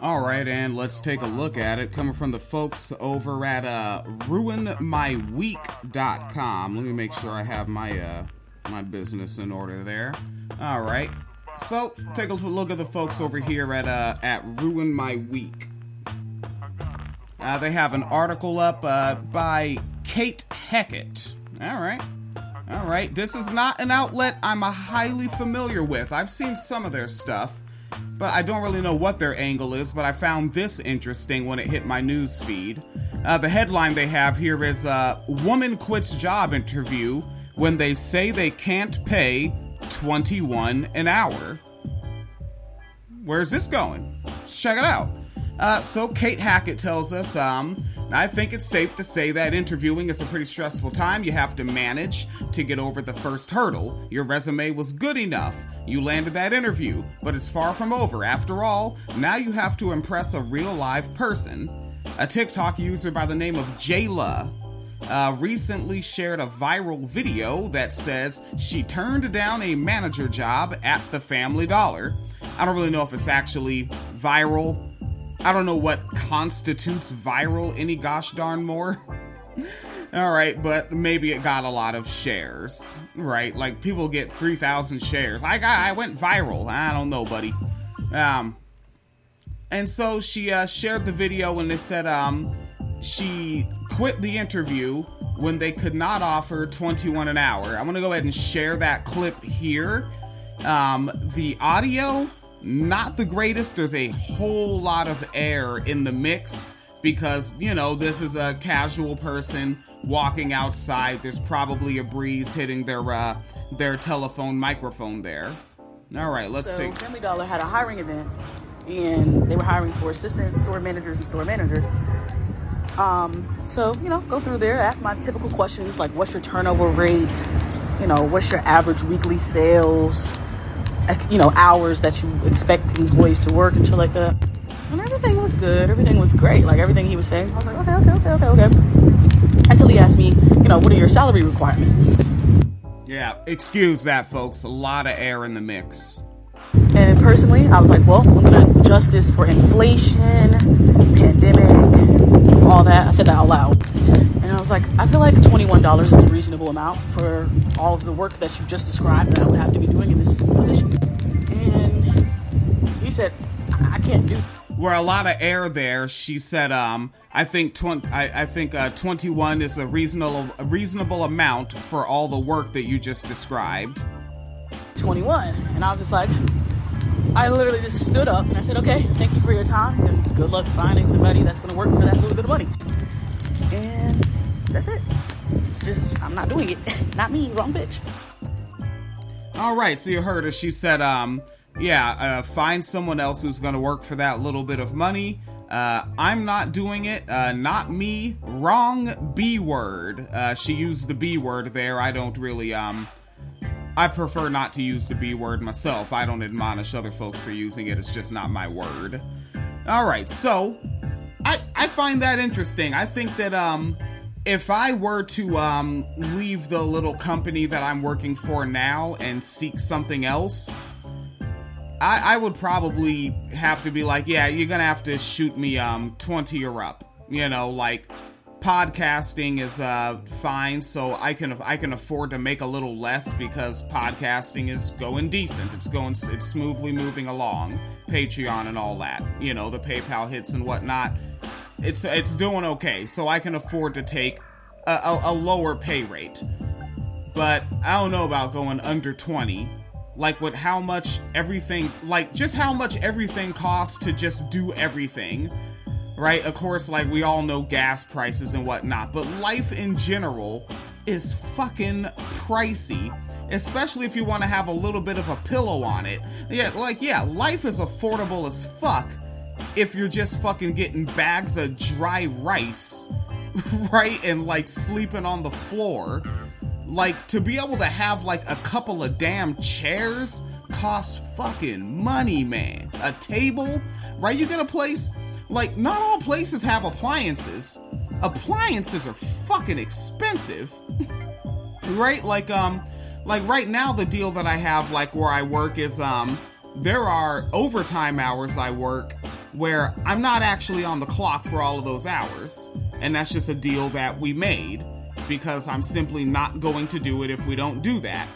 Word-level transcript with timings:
All 0.00 0.24
right, 0.24 0.46
and 0.46 0.76
let's 0.76 1.00
take 1.00 1.22
a 1.22 1.26
look 1.26 1.56
at 1.56 1.80
it. 1.80 1.90
Coming 1.90 2.14
from 2.14 2.30
the 2.30 2.38
folks 2.38 2.92
over 3.00 3.44
at 3.44 3.64
uh, 3.64 4.04
ruinmyweek.com. 4.06 6.76
Let 6.76 6.84
me 6.84 6.92
make 6.92 7.12
sure 7.12 7.30
I 7.30 7.42
have 7.42 7.66
my 7.66 7.98
uh, 7.98 8.24
my 8.70 8.82
business 8.82 9.38
in 9.38 9.50
order 9.50 9.82
there. 9.82 10.14
All 10.60 10.82
right. 10.82 11.10
So 11.56 11.92
take 12.14 12.30
a 12.30 12.34
look 12.34 12.70
at 12.70 12.78
the 12.78 12.84
folks 12.84 13.20
over 13.20 13.40
here 13.40 13.74
at 13.74 13.88
uh, 13.88 14.14
at 14.22 14.44
Ruin 14.60 14.92
My 14.92 15.16
Week. 15.16 15.66
Uh, 17.40 17.58
they 17.58 17.72
have 17.72 17.92
an 17.94 18.04
article 18.04 18.60
up 18.60 18.84
uh, 18.84 19.16
by 19.16 19.78
Kate 20.04 20.44
Hackett. 20.50 21.34
All 21.60 21.80
right. 21.80 22.00
All 22.70 22.86
right. 22.86 23.14
This 23.14 23.34
is 23.34 23.50
not 23.50 23.80
an 23.80 23.90
outlet 23.90 24.36
I'm 24.42 24.62
highly 24.62 25.28
familiar 25.28 25.82
with. 25.82 26.12
I've 26.12 26.30
seen 26.30 26.54
some 26.54 26.84
of 26.84 26.92
their 26.92 27.08
stuff 27.08 27.54
but 28.18 28.32
I 28.32 28.42
don't 28.42 28.62
really 28.62 28.80
know 28.80 28.94
what 28.94 29.18
their 29.18 29.36
angle 29.38 29.74
is. 29.74 29.92
But 29.92 30.04
I 30.04 30.12
found 30.12 30.52
this 30.52 30.80
interesting 30.80 31.46
when 31.46 31.58
it 31.58 31.66
hit 31.66 31.86
my 31.86 32.00
news 32.00 32.38
feed. 32.40 32.82
Uh, 33.24 33.38
the 33.38 33.48
headline 33.48 33.94
they 33.94 34.06
have 34.06 34.36
here 34.36 34.62
is 34.64 34.86
uh, 34.86 35.20
"Woman 35.28 35.76
quits 35.76 36.14
job 36.14 36.52
interview 36.52 37.22
when 37.54 37.76
they 37.76 37.94
say 37.94 38.30
they 38.30 38.50
can't 38.50 39.04
pay 39.04 39.54
21 39.90 40.88
an 40.94 41.08
hour." 41.08 41.58
Where's 43.24 43.50
this 43.50 43.66
going? 43.66 44.20
Let's 44.24 44.58
check 44.58 44.78
it 44.78 44.84
out. 44.84 45.10
Uh, 45.58 45.80
so 45.80 46.08
Kate 46.08 46.38
Hackett 46.38 46.78
tells 46.78 47.12
us, 47.12 47.36
um, 47.36 47.84
I 48.10 48.26
think 48.26 48.54
it's 48.54 48.64
safe 48.64 48.96
to 48.96 49.04
say 49.04 49.32
that 49.32 49.52
interviewing 49.52 50.08
is 50.08 50.22
a 50.22 50.26
pretty 50.26 50.46
stressful 50.46 50.92
time. 50.92 51.24
You 51.24 51.32
have 51.32 51.54
to 51.56 51.64
manage 51.64 52.26
to 52.52 52.64
get 52.64 52.78
over 52.78 53.02
the 53.02 53.12
first 53.12 53.50
hurdle. 53.50 54.08
Your 54.10 54.24
resume 54.24 54.70
was 54.70 54.94
good 54.94 55.18
enough. 55.18 55.54
You 55.86 56.00
landed 56.00 56.32
that 56.32 56.54
interview, 56.54 57.04
but 57.22 57.34
it's 57.34 57.50
far 57.50 57.74
from 57.74 57.92
over. 57.92 58.24
After 58.24 58.62
all, 58.64 58.96
now 59.18 59.36
you 59.36 59.52
have 59.52 59.76
to 59.78 59.92
impress 59.92 60.32
a 60.32 60.40
real 60.40 60.72
live 60.72 61.12
person. 61.12 61.68
A 62.18 62.26
TikTok 62.26 62.78
user 62.78 63.10
by 63.10 63.26
the 63.26 63.34
name 63.34 63.56
of 63.56 63.66
Jayla 63.72 64.50
uh, 65.02 65.36
recently 65.38 66.00
shared 66.00 66.40
a 66.40 66.46
viral 66.46 67.06
video 67.06 67.68
that 67.68 67.92
says 67.92 68.40
she 68.56 68.82
turned 68.82 69.30
down 69.32 69.60
a 69.60 69.74
manager 69.74 70.28
job 70.28 70.76
at 70.82 71.02
the 71.10 71.20
Family 71.20 71.66
Dollar. 71.66 72.16
I 72.56 72.64
don't 72.64 72.74
really 72.74 72.90
know 72.90 73.02
if 73.02 73.12
it's 73.12 73.28
actually 73.28 73.84
viral. 74.16 74.87
I 75.40 75.52
don't 75.52 75.66
know 75.66 75.76
what 75.76 76.00
constitutes 76.14 77.12
viral 77.12 77.76
any 77.78 77.96
gosh 77.96 78.32
darn 78.32 78.64
more. 78.64 79.00
All 80.14 80.32
right, 80.32 80.60
but 80.62 80.90
maybe 80.90 81.32
it 81.32 81.42
got 81.42 81.64
a 81.64 81.68
lot 81.68 81.94
of 81.94 82.08
shares, 82.08 82.96
right? 83.14 83.54
Like 83.54 83.80
people 83.82 84.08
get 84.08 84.32
3,000 84.32 85.02
shares. 85.02 85.42
I 85.42 85.58
got 85.58 85.78
I 85.78 85.92
went 85.92 86.18
viral. 86.18 86.66
I 86.66 86.92
don't 86.92 87.10
know, 87.10 87.24
buddy. 87.24 87.52
Um 88.12 88.56
and 89.70 89.86
so 89.86 90.18
she 90.18 90.50
uh, 90.50 90.64
shared 90.64 91.04
the 91.04 91.12
video 91.12 91.58
and 91.58 91.70
it 91.70 91.78
said 91.78 92.06
um 92.06 92.56
she 93.02 93.68
quit 93.90 94.20
the 94.22 94.36
interview 94.38 95.02
when 95.36 95.58
they 95.58 95.72
could 95.72 95.94
not 95.94 96.22
offer 96.22 96.66
21 96.66 97.28
an 97.28 97.36
hour. 97.36 97.76
I'm 97.76 97.84
going 97.84 97.94
to 97.94 98.00
go 98.00 98.10
ahead 98.12 98.24
and 98.24 98.34
share 98.34 98.76
that 98.76 99.04
clip 99.04 99.40
here. 99.44 100.10
Um 100.64 101.12
the 101.34 101.56
audio 101.60 102.28
not 102.62 103.16
the 103.16 103.24
greatest. 103.24 103.76
There's 103.76 103.94
a 103.94 104.08
whole 104.08 104.80
lot 104.80 105.08
of 105.08 105.24
air 105.34 105.78
in 105.78 106.04
the 106.04 106.12
mix 106.12 106.72
because, 107.02 107.54
you 107.58 107.74
know, 107.74 107.94
this 107.94 108.20
is 108.20 108.36
a 108.36 108.54
casual 108.54 109.16
person 109.16 109.82
walking 110.04 110.52
outside. 110.52 111.22
There's 111.22 111.38
probably 111.38 111.98
a 111.98 112.04
breeze 112.04 112.52
hitting 112.52 112.84
their 112.84 113.12
uh, 113.12 113.40
their 113.72 113.96
telephone 113.96 114.58
microphone 114.58 115.22
there. 115.22 115.56
All 116.16 116.30
right, 116.30 116.50
let's 116.50 116.70
so 116.70 116.78
take. 116.78 116.98
Family 116.98 117.20
Dollar 117.20 117.44
had 117.44 117.60
a 117.60 117.64
hiring 117.64 117.98
event, 117.98 118.28
and 118.86 119.50
they 119.50 119.56
were 119.56 119.62
hiring 119.62 119.92
for 119.94 120.10
assistant 120.10 120.58
store 120.58 120.80
managers 120.80 121.18
and 121.18 121.26
store 121.26 121.44
managers. 121.44 121.86
Um, 122.96 123.56
so 123.68 123.94
you 124.02 124.08
know, 124.08 124.20
go 124.22 124.40
through 124.40 124.58
there, 124.58 124.80
ask 124.80 125.02
my 125.02 125.14
typical 125.20 125.50
questions 125.50 125.98
like, 125.98 126.10
what's 126.12 126.32
your 126.32 126.42
turnover 126.42 126.88
rate? 126.88 127.46
You 128.00 128.06
know, 128.06 128.22
what's 128.22 128.50
your 128.50 128.60
average 128.60 129.02
weekly 129.02 129.38
sales? 129.38 130.32
You 131.30 131.38
know, 131.38 131.52
hours 131.54 132.00
that 132.02 132.22
you 132.22 132.40
expect 132.46 132.98
employees 132.98 133.38
to 133.46 133.52
work 133.52 133.74
and 133.74 133.86
shit 133.86 133.96
like 133.96 134.12
that. 134.12 134.36
And 134.90 135.00
everything 135.00 135.40
was 135.40 135.54
good. 135.54 135.90
Everything 135.90 136.18
was 136.18 136.32
great. 136.32 136.64
Like 136.64 136.78
everything 136.78 137.06
he 137.06 137.16
was 137.16 137.26
saying, 137.26 137.50
I 137.52 137.56
was 137.56 137.66
like, 137.66 137.76
okay, 137.78 137.94
okay, 137.94 138.10
okay, 138.10 138.30
okay, 138.30 138.46
okay. 138.46 138.76
Until 139.70 139.88
he 139.88 139.98
asked 139.98 140.16
me, 140.16 140.28
you 140.28 140.68
know, 140.68 140.78
what 140.78 140.92
are 140.92 140.96
your 140.96 141.08
salary 141.08 141.42
requirements? 141.42 142.16
Yeah, 143.06 143.36
excuse 143.46 144.04
that, 144.04 144.26
folks. 144.26 144.64
A 144.64 144.68
lot 144.68 145.06
of 145.06 145.12
air 145.16 145.44
in 145.44 145.54
the 145.54 145.60
mix. 145.60 146.20
And 146.94 147.18
personally, 147.18 147.66
I 147.68 147.80
was 147.80 147.90
like, 147.90 148.06
well, 148.06 148.20
I'm 148.20 148.44
gonna 148.44 148.80
adjust 148.80 149.10
this 149.10 149.30
for 149.30 149.46
inflation, 149.46 150.50
pandemic, 151.14 151.68
all 152.64 152.84
that. 152.84 153.08
I 153.08 153.10
said 153.12 153.26
that 153.26 153.36
out 153.36 153.48
loud. 153.48 153.86
And 154.42 154.52
I 154.52 154.58
was 154.58 154.70
like, 154.70 154.82
I 154.98 155.06
feel 155.06 155.20
like 155.20 155.34
$21 155.34 156.04
is 156.04 156.12
a 156.12 156.26
reasonable 156.28 156.68
amount 156.68 156.98
for 157.12 157.48
all 157.78 157.94
of 157.94 158.04
the 158.04 158.12
work 158.12 158.34
that 158.40 158.58
you 158.58 158.66
just 158.66 158.86
described 158.86 159.32
that 159.32 159.40
I 159.40 159.46
would 159.46 159.58
have 159.58 159.72
to 159.72 159.80
be 159.80 159.86
doing 159.86 160.10
in 160.10 160.18
this 160.18 160.42
position. 160.42 160.97
Said, 163.18 163.32
I 163.90 163.98
can't 163.98 164.26
do 164.26 164.40
were 164.78 164.92
a 164.92 165.02
lot 165.02 165.26
of 165.26 165.34
air 165.40 165.68
there. 165.68 166.06
She 166.06 166.38
said, 166.38 166.70
um, 166.70 167.12
I 167.32 167.42
think 167.42 167.74
20, 167.74 168.08
I, 168.12 168.42
I 168.42 168.46
think 168.46 168.76
uh, 168.76 168.90
21 168.90 169.60
is 169.60 169.76
a 169.78 169.86
reasonable 169.88 170.48
a 170.58 170.64
reasonable 170.64 171.24
amount 171.24 171.72
for 171.72 172.06
all 172.06 172.28
the 172.28 172.38
work 172.38 172.72
that 172.74 172.84
you 172.84 172.96
just 172.96 173.26
described. 173.26 174.04
21, 174.98 175.48
and 175.74 175.84
I 175.84 175.90
was 175.90 175.98
just 175.98 176.12
like, 176.12 176.30
I 177.34 177.48
literally 177.48 177.80
just 177.80 178.06
stood 178.06 178.28
up 178.28 178.46
and 178.46 178.56
I 178.56 178.62
said, 178.62 178.76
okay, 178.76 179.02
thank 179.14 179.34
you 179.34 179.40
for 179.40 179.52
your 179.52 179.64
time 179.64 180.00
and 180.06 180.36
good 180.36 180.50
luck 180.50 180.66
finding 180.76 181.08
somebody 181.08 181.42
that's 181.42 181.58
going 181.58 181.70
to 181.70 181.76
work 181.76 181.90
for 181.90 182.02
that 182.02 182.14
little 182.18 182.36
bit 182.36 182.44
of 182.44 182.48
money. 182.48 182.68
And 183.72 184.14
that's 184.70 184.86
it. 184.86 185.02
Just 185.82 186.22
I'm 186.22 186.36
not 186.36 186.48
doing 186.48 186.70
it. 186.70 186.78
not 187.16 187.32
me, 187.32 187.50
wrong 187.50 187.72
bitch. 187.72 187.98
All 189.56 189.74
right, 189.74 189.98
so 189.98 190.10
you 190.10 190.22
heard 190.22 190.44
her. 190.44 190.52
She 190.52 190.70
said, 190.70 191.02
um 191.02 191.42
yeah, 191.78 192.16
uh, 192.18 192.42
find 192.42 192.84
someone 192.84 193.20
else 193.20 193.42
who's 193.42 193.60
going 193.60 193.74
to 193.74 193.80
work 193.80 194.02
for 194.02 194.16
that 194.16 194.40
little 194.40 194.64
bit 194.64 194.80
of 194.80 194.94
money. 194.94 195.40
Uh, 195.70 196.04
I'm 196.16 196.44
not 196.44 196.72
doing 196.72 197.04
it. 197.04 197.28
Uh, 197.28 197.52
not 197.52 197.90
me. 197.90 198.36
Wrong 198.40 199.32
B 199.34 199.58
word. 199.58 200.26
Uh, 200.32 200.54
she 200.54 200.72
used 200.72 201.08
the 201.08 201.14
B 201.14 201.38
word 201.38 201.74
there. 201.74 202.00
I 202.00 202.10
don't 202.10 202.36
really, 202.38 202.72
um, 202.72 203.06
I 203.96 204.08
prefer 204.08 204.48
not 204.48 204.72
to 204.74 204.82
use 204.82 205.06
the 205.06 205.14
B 205.14 205.34
word 205.34 205.60
myself. 205.60 206.12
I 206.12 206.24
don't 206.24 206.42
admonish 206.42 206.94
other 206.94 207.10
folks 207.10 207.40
for 207.40 207.50
using 207.50 207.88
it. 207.88 207.98
It's 207.98 208.10
just 208.12 208.32
not 208.32 208.50
my 208.50 208.66
word. 208.66 209.20
All 209.86 210.06
right, 210.06 210.28
so 210.28 210.78
I 211.44 211.60
I 211.74 211.86
find 211.86 212.20
that 212.22 212.38
interesting. 212.38 212.94
I 212.94 213.06
think 213.06 213.36
that 213.36 213.54
um 213.54 213.96
if 214.44 214.70
I 214.70 214.92
were 214.92 215.22
to 215.24 215.56
um 215.56 216.06
leave 216.16 216.68
the 216.68 216.82
little 216.82 217.14
company 217.14 217.66
that 217.66 217.82
I'm 217.82 218.02
working 218.02 218.34
for 218.34 218.64
now 218.64 219.16
and 219.20 219.42
seek 219.42 219.78
something 219.78 220.24
else, 220.24 220.70
I, 222.00 222.34
I 222.34 222.36
would 222.36 222.54
probably 222.54 223.28
have 223.52 223.82
to 223.82 223.90
be 223.90 224.04
like, 224.04 224.28
yeah, 224.28 224.46
you're 224.46 224.68
gonna 224.68 224.84
have 224.84 225.02
to 225.04 225.18
shoot 225.18 225.56
me 225.56 225.78
um 225.78 226.14
20 226.18 226.64
or 226.64 226.82
up. 226.82 227.04
You 227.28 227.48
know, 227.48 227.70
like 227.70 228.08
podcasting 228.60 229.60
is 229.60 229.80
uh 229.80 230.18
fine, 230.40 230.80
so 230.80 231.16
I 231.18 231.34
can 231.34 231.52
I 231.62 231.76
can 231.76 231.92
afford 231.92 232.30
to 232.30 232.38
make 232.38 232.60
a 232.60 232.66
little 232.66 232.96
less 232.96 233.32
because 233.34 233.82
podcasting 233.84 234.68
is 234.68 234.92
going 234.92 235.28
decent. 235.28 235.72
It's 235.74 235.88
going 235.88 236.12
it's 236.12 236.46
smoothly 236.46 236.92
moving 236.92 237.26
along. 237.26 237.78
Patreon 238.08 238.68
and 238.68 238.78
all 238.78 238.96
that. 238.98 239.22
You 239.40 239.54
know, 239.54 239.68
the 239.68 239.80
PayPal 239.80 240.30
hits 240.30 240.52
and 240.54 240.64
whatnot. 240.64 241.12
It's 241.80 242.04
it's 242.04 242.30
doing 242.32 242.64
okay, 242.64 243.06
so 243.06 243.28
I 243.28 243.40
can 243.40 243.56
afford 243.56 243.94
to 243.94 244.02
take 244.02 244.38
a, 244.86 244.92
a, 244.92 245.20
a 245.24 245.32
lower 245.32 245.74
pay 245.74 246.04
rate. 246.04 246.42
But 247.34 247.64
I 247.84 248.00
don't 248.00 248.10
know 248.10 248.24
about 248.24 248.52
going 248.52 248.80
under 248.80 249.12
20 249.12 249.68
like 250.18 250.40
with 250.40 250.54
how 250.54 250.80
much 250.80 251.20
everything 251.34 251.90
like 252.02 252.34
just 252.34 252.54
how 252.54 252.72
much 252.72 252.96
everything 252.98 253.52
costs 253.52 253.96
to 254.04 254.12
just 254.12 254.50
do 254.50 254.72
everything 254.74 255.50
right? 256.16 256.44
Of 256.44 256.54
course 256.54 256.88
like 256.90 257.08
we 257.10 257.22
all 257.22 257.42
know 257.42 257.62
gas 257.62 258.04
prices 258.04 258.54
and 258.54 258.66
whatnot 258.66 259.12
but 259.12 259.26
life 259.40 259.72
in 259.72 259.96
general 259.96 260.68
is 261.06 261.32
fucking 261.32 262.04
pricey 262.32 263.16
especially 263.50 264.04
if 264.04 264.14
you 264.14 264.24
want 264.24 264.42
to 264.42 264.48
have 264.48 264.68
a 264.68 264.72
little 264.72 265.00
bit 265.00 265.16
of 265.16 265.28
a 265.30 265.36
pillow 265.36 265.82
on 265.82 266.04
it. 266.04 266.20
Yeah 266.50 266.70
like 266.70 267.00
yeah 267.00 267.22
life 267.22 267.64
is 267.64 267.78
affordable 267.78 268.46
as 268.46 268.66
fuck 268.66 269.08
if 269.76 269.94
you're 269.94 270.08
just 270.08 270.42
fucking 270.42 270.72
getting 270.72 271.04
bags 271.04 271.56
of 271.56 271.76
dry 271.76 272.26
rice 272.26 273.08
right 273.92 274.22
and 274.24 274.46
like 274.46 274.68
sleeping 274.68 275.24
on 275.24 275.44
the 275.44 275.50
floor 275.50 276.22
like 276.88 277.26
to 277.28 277.40
be 277.40 277.58
able 277.58 277.76
to 277.76 277.84
have 277.84 278.24
like 278.24 278.48
a 278.50 278.56
couple 278.56 279.04
of 279.04 279.18
damn 279.18 279.54
chairs 279.56 280.42
costs 280.72 281.20
fucking 281.36 282.02
money, 282.02 282.44
man. 282.44 282.90
A 283.02 283.12
table, 283.12 283.80
right? 284.18 284.36
You 284.36 284.46
get 284.46 284.60
a 284.60 284.64
place 284.64 285.12
like 285.50 285.76
not 285.76 286.00
all 286.00 286.18
places 286.18 286.62
have 286.62 286.84
appliances. 286.84 287.78
Appliances 288.22 289.06
are 289.06 289.14
fucking 289.14 289.78
expensive. 289.78 290.74
right? 291.90 292.22
Like 292.24 292.50
um 292.50 292.82
like 293.24 293.46
right 293.46 293.68
now 293.68 293.92
the 293.92 294.06
deal 294.06 294.30
that 294.32 294.46
I 294.46 294.56
have 294.56 294.90
like 294.90 295.14
where 295.14 295.30
I 295.30 295.42
work 295.42 295.78
is 295.78 296.00
um 296.00 296.38
there 296.76 297.02
are 297.02 297.48
overtime 297.52 298.18
hours 298.18 298.56
I 298.56 298.70
work 298.70 299.14
where 299.52 299.94
I'm 300.04 300.20
not 300.20 300.42
actually 300.42 300.84
on 300.84 301.00
the 301.00 301.06
clock 301.06 301.44
for 301.44 301.60
all 301.60 301.78
of 301.78 301.84
those 301.84 302.06
hours. 302.06 302.68
And 303.00 303.14
that's 303.14 303.30
just 303.30 303.48
a 303.48 303.54
deal 303.54 303.90
that 303.90 304.18
we 304.18 304.32
made 304.32 304.84
because 305.28 305.68
I'm 305.68 305.82
simply 305.82 306.24
not 306.24 306.60
going 306.60 306.88
to 306.88 306.98
do 306.98 307.22
it 307.22 307.30
if 307.30 307.46
we 307.46 307.54
don't 307.54 307.82
do 307.82 308.00
that. 308.00 308.28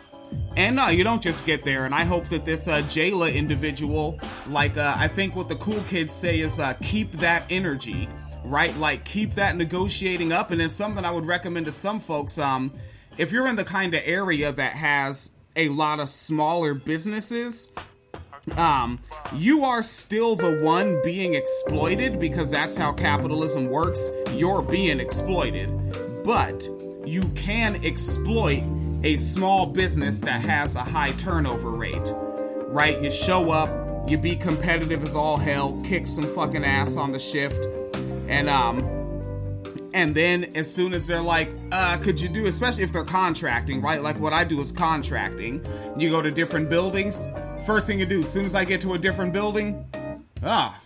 And 0.57 0.77
no, 0.77 0.89
you 0.89 1.05
don't 1.05 1.23
just 1.23 1.47
get 1.47 1.63
there. 1.63 1.87
And 1.87 1.95
I 1.95 2.05
hope 2.05 2.29
that 2.29 2.45
this 2.45 2.69
uh, 2.69 2.83
Jayla 2.83 3.35
individual, 3.35 4.19
like 4.49 4.77
uh, 4.77 4.95
I 4.97 5.09
think 5.09 5.35
what 5.35 5.49
the 5.49 5.57
cool 5.57 5.83
kids 5.85 6.13
say 6.13 6.41
is 6.41 6.61
uh, 6.61 6.75
keep 6.83 7.13
that 7.13 7.45
energy, 7.51 8.09
right? 8.45 8.77
Like 8.77 9.05
keep 9.05 9.35
that 9.35 9.57
negotiating 9.57 10.33
up. 10.33 10.51
And 10.51 10.61
it's 10.61 10.75
something 10.75 11.05
I 11.05 11.11
would 11.11 11.27
recommend 11.27 11.67
to 11.67 11.73
some 11.73 12.01
folks. 12.01 12.39
Um, 12.39 12.73
if 13.19 13.33
you're 13.33 13.47
in 13.47 13.57
the 13.57 13.65
kind 13.65 13.95
of 13.95 14.03
area 14.05 14.53
that 14.53 14.73
has 14.73 15.31
a 15.57 15.69
lot 15.71 16.01
of 16.01 16.09
smaller 16.09 16.75
businesses, 16.75 17.71
um, 18.57 18.99
you 19.35 19.65
are 19.65 19.83
still 19.83 20.35
the 20.35 20.61
one 20.63 21.01
being 21.03 21.35
exploited 21.35 22.19
because 22.19 22.51
that's 22.51 22.77
how 22.77 22.93
capitalism 22.93 23.69
works. 23.69 24.11
You're 24.33 24.63
being 24.63 25.01
exploited. 25.01 25.71
But 26.25 26.69
you 27.05 27.23
can 27.35 27.85
exploit 27.85 28.63
a 29.05 29.17
small 29.17 29.67
business 29.67 30.21
that 30.21 30.41
has 30.43 30.77
a 30.77 30.81
high 30.81 31.13
turnover 31.13 31.71
rate, 31.71 32.13
right? 32.69 33.03
You 33.03 33.11
show 33.11 33.51
up, 33.51 34.09
you 34.09 34.19
be 34.19 34.37
competitive 34.37 35.03
as 35.03 35.15
all 35.15 35.37
hell, 35.37 35.81
kick 35.85 36.07
some 36.07 36.25
fucking 36.35 36.65
ass 36.65 36.97
on 36.97 37.13
the 37.13 37.19
shift, 37.19 37.67
and, 38.29 38.49
um, 38.49 38.81
and 39.95 40.15
then 40.15 40.45
as 40.57 40.73
soon 40.73 40.95
as 40.95 41.07
they're 41.07 41.21
like, 41.21 41.51
uh, 41.71 41.97
could 41.99 42.21
you 42.21 42.29
do, 42.29 42.47
especially 42.47 42.85
if 42.85 42.93
they're 42.93 43.05
contracting, 43.05 43.83
right? 43.83 44.01
Like 44.03 44.19
what 44.19 44.33
I 44.33 44.45
do 44.45 44.59
is 44.61 44.73
contracting. 44.73 45.65
You 45.99 46.09
go 46.09 46.23
to 46.23 46.31
different 46.31 46.71
buildings, 46.71 47.29
First 47.65 47.87
thing 47.87 48.01
you 48.01 48.07
do, 48.07 48.21
as 48.21 48.29
soon 48.29 48.45
as 48.45 48.57
I 48.57 48.65
get 48.65 48.81
to 48.81 48.95
a 48.95 48.99
different 48.99 49.33
building, 49.33 49.87
ah, 50.43 50.82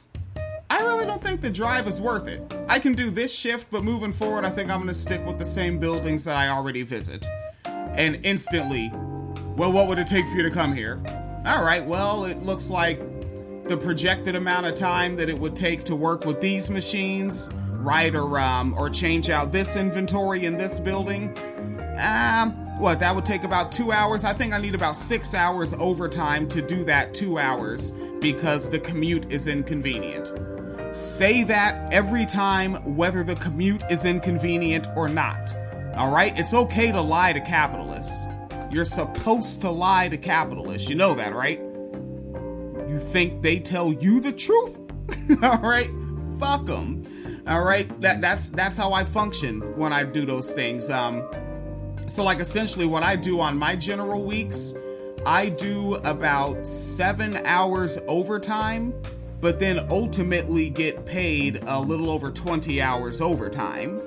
I 0.69 0.81
really 0.81 1.07
don't 1.07 1.23
think 1.23 1.41
the 1.41 1.51
drive 1.51 1.87
is 1.87 2.01
worth 2.01 2.27
it. 2.27 2.43
I 2.69 2.79
can 2.79 2.95
do 2.95 3.11
this 3.11 3.37
shift, 3.37 3.69
but 3.71 3.85
moving 3.85 4.13
forward, 4.13 4.45
I 4.45 4.51
think 4.51 4.71
I'm 4.71 4.81
gonna 4.81 4.95
stick 4.95 5.25
with 5.25 5.39
the 5.39 5.45
same 5.45 5.79
buildings 5.79 6.25
that 6.25 6.37
I 6.37 6.49
already 6.49 6.83
visit. 6.83 7.25
And 7.65 8.19
instantly, 8.25 8.91
well, 9.57 9.73
what 9.73 9.87
would 9.87 9.99
it 9.99 10.07
take 10.07 10.27
for 10.27 10.37
you 10.37 10.43
to 10.43 10.51
come 10.51 10.75
here? 10.75 11.01
All 11.47 11.65
right, 11.65 11.85
well, 11.85 12.25
it 12.25 12.43
looks 12.43 12.71
like 12.71 12.99
the 13.65 13.77
projected 13.77 14.35
amount 14.35 14.67
of 14.67 14.75
time 14.75 15.17
that 15.17 15.29
it 15.29 15.39
would 15.39 15.55
take 15.55 15.85
to 15.85 15.97
work 15.97 16.25
with 16.25 16.41
these 16.41 16.69
machines, 16.69 17.51
right, 17.79 18.15
or 18.15 18.39
um, 18.39 18.75
or 18.77 18.91
change 18.91 19.31
out 19.31 19.53
this 19.53 19.77
inventory 19.77 20.45
in 20.45 20.57
this 20.57 20.81
building. 20.81 21.37
Um, 22.01 22.67
what 22.79 23.01
that 23.01 23.15
would 23.15 23.25
take 23.25 23.43
about 23.43 23.73
two 23.73 23.91
hours 23.91 24.23
i 24.23 24.35
think 24.35 24.53
i 24.53 24.59
need 24.59 24.75
about 24.75 24.95
six 24.95 25.35
hours 25.35 25.73
overtime 25.79 26.47
to 26.47 26.61
do 26.61 26.85
that 26.85 27.15
two 27.15 27.39
hours 27.39 27.93
because 28.21 28.69
the 28.69 28.79
commute 28.79 29.33
is 29.33 29.49
inconvenient 29.49 30.31
say 30.97 31.43
that 31.45 31.93
every 31.93 32.27
time 32.27 32.75
whether 32.97 33.23
the 33.23 33.37
commute 33.37 33.83
is 33.91 34.05
inconvenient 34.05 34.89
or 34.97 35.09
not. 35.09 35.55
All 35.97 36.13
right? 36.13 36.33
It's 36.39 36.55
okay 36.55 36.93
to 36.93 37.01
lie 37.01 37.33
to 37.33 37.41
capitalists. 37.41 38.27
You're 38.71 38.85
supposed 38.85 39.61
to 39.63 39.71
lie 39.71 40.09
to 40.09 40.17
capitalists. 40.17 40.89
You 40.89 40.97
know 40.97 41.15
that 41.15 41.35
right? 41.35 41.61
You 41.61 42.99
think 42.99 43.43
they 43.43 43.59
tell 43.59 43.93
you 43.93 44.21
the 44.21 44.33
truth? 44.33 44.79
All 45.43 45.59
right? 45.59 45.91
Fuck 46.39 46.67
them 46.67 47.05
all 47.49 47.63
right? 47.63 47.89
That 48.01 48.21
that's 48.21 48.49
that's 48.51 48.77
how 48.77 48.93
i 48.93 49.05
function 49.05 49.61
when 49.79 49.93
i 49.93 50.03
do 50.03 50.27
those 50.27 50.53
things. 50.53 50.91
Um 50.91 51.23
so, 52.07 52.23
like, 52.23 52.39
essentially, 52.39 52.87
what 52.87 53.03
I 53.03 53.17
do 53.17 53.41
on 53.41 53.59
my 53.59 53.75
general 53.75 54.25
weeks, 54.25 54.75
I 55.27 55.49
do 55.49 55.97
about 55.97 56.65
seven 56.65 57.39
hours 57.45 57.99
overtime, 58.07 58.95
but 59.41 59.59
then 59.59 59.87
ultimately 59.91 60.71
get 60.71 61.05
paid 61.05 61.63
a 61.67 61.81
little 61.81 62.11
over 62.11 62.31
20 62.31 62.81
hours 62.81 63.21
overtime 63.21 64.01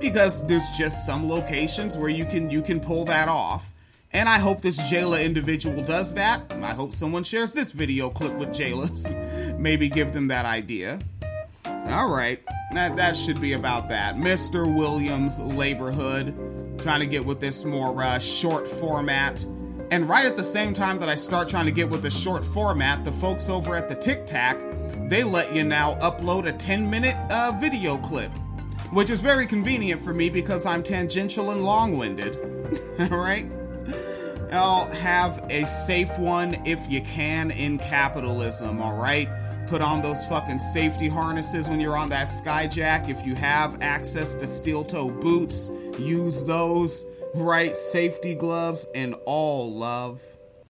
because 0.00 0.44
there's 0.46 0.68
just 0.70 1.06
some 1.06 1.28
locations 1.28 1.96
where 1.96 2.08
you 2.08 2.24
can 2.24 2.50
you 2.50 2.62
can 2.62 2.80
pull 2.80 3.04
that 3.04 3.28
off. 3.28 3.72
And 4.14 4.28
I 4.28 4.38
hope 4.38 4.60
this 4.60 4.78
Jayla 4.82 5.24
individual 5.24 5.82
does 5.82 6.12
that. 6.14 6.52
I 6.60 6.74
hope 6.74 6.92
someone 6.92 7.24
shares 7.24 7.54
this 7.54 7.72
video 7.72 8.10
clip 8.10 8.34
with 8.34 8.50
Jayla's. 8.50 9.10
Maybe 9.58 9.88
give 9.88 10.12
them 10.12 10.28
that 10.28 10.44
idea. 10.44 10.98
All 11.64 12.10
right, 12.10 12.38
that, 12.74 12.96
that 12.96 13.16
should 13.16 13.40
be 13.40 13.54
about 13.54 13.88
that. 13.88 14.16
Mr. 14.16 14.72
Williams, 14.72 15.40
Laborhood 15.40 16.34
trying 16.82 17.00
to 17.00 17.06
get 17.06 17.24
with 17.24 17.40
this 17.40 17.64
more 17.64 18.02
uh, 18.02 18.18
short 18.18 18.68
format. 18.68 19.44
And 19.92 20.08
right 20.08 20.24
at 20.24 20.38
the 20.38 20.42
same 20.44 20.72
time 20.72 20.98
that 21.00 21.10
I 21.10 21.14
start 21.14 21.50
trying 21.50 21.66
to 21.66 21.70
get 21.70 21.86
with 21.86 22.00
the 22.00 22.10
short 22.10 22.46
format, 22.46 23.04
the 23.04 23.12
folks 23.12 23.50
over 23.50 23.76
at 23.76 23.90
the 23.90 23.94
TikTok, 23.94 24.56
they 25.10 25.22
let 25.22 25.54
you 25.54 25.64
now 25.64 25.96
upload 25.96 26.46
a 26.46 26.52
10 26.52 26.88
minute 26.88 27.14
uh, 27.30 27.52
video 27.60 27.98
clip, 27.98 28.32
which 28.90 29.10
is 29.10 29.20
very 29.20 29.46
convenient 29.46 30.00
for 30.00 30.14
me 30.14 30.30
because 30.30 30.64
I'm 30.64 30.82
tangential 30.82 31.50
and 31.50 31.62
long 31.62 31.98
winded. 31.98 32.38
All 33.00 33.08
right? 33.18 33.52
I'll 34.50 34.90
have 34.92 35.44
a 35.50 35.66
safe 35.66 36.18
one 36.18 36.54
if 36.64 36.90
you 36.90 37.02
can 37.02 37.50
in 37.50 37.76
capitalism, 37.76 38.80
all 38.80 38.96
right? 38.96 39.28
Put 39.66 39.82
on 39.82 40.00
those 40.00 40.24
fucking 40.24 40.58
safety 40.58 41.08
harnesses 41.08 41.68
when 41.68 41.80
you're 41.80 41.98
on 41.98 42.08
that 42.08 42.28
skyjack. 42.28 43.10
If 43.10 43.26
you 43.26 43.34
have 43.34 43.82
access 43.82 44.34
to 44.36 44.46
steel 44.46 44.84
toe 44.84 45.10
boots, 45.10 45.70
use 45.98 46.42
those, 46.44 47.04
right? 47.34 47.76
Safety 47.76 48.34
gloves 48.34 48.86
and 48.94 49.14
all 49.24 49.72
love. 49.72 50.20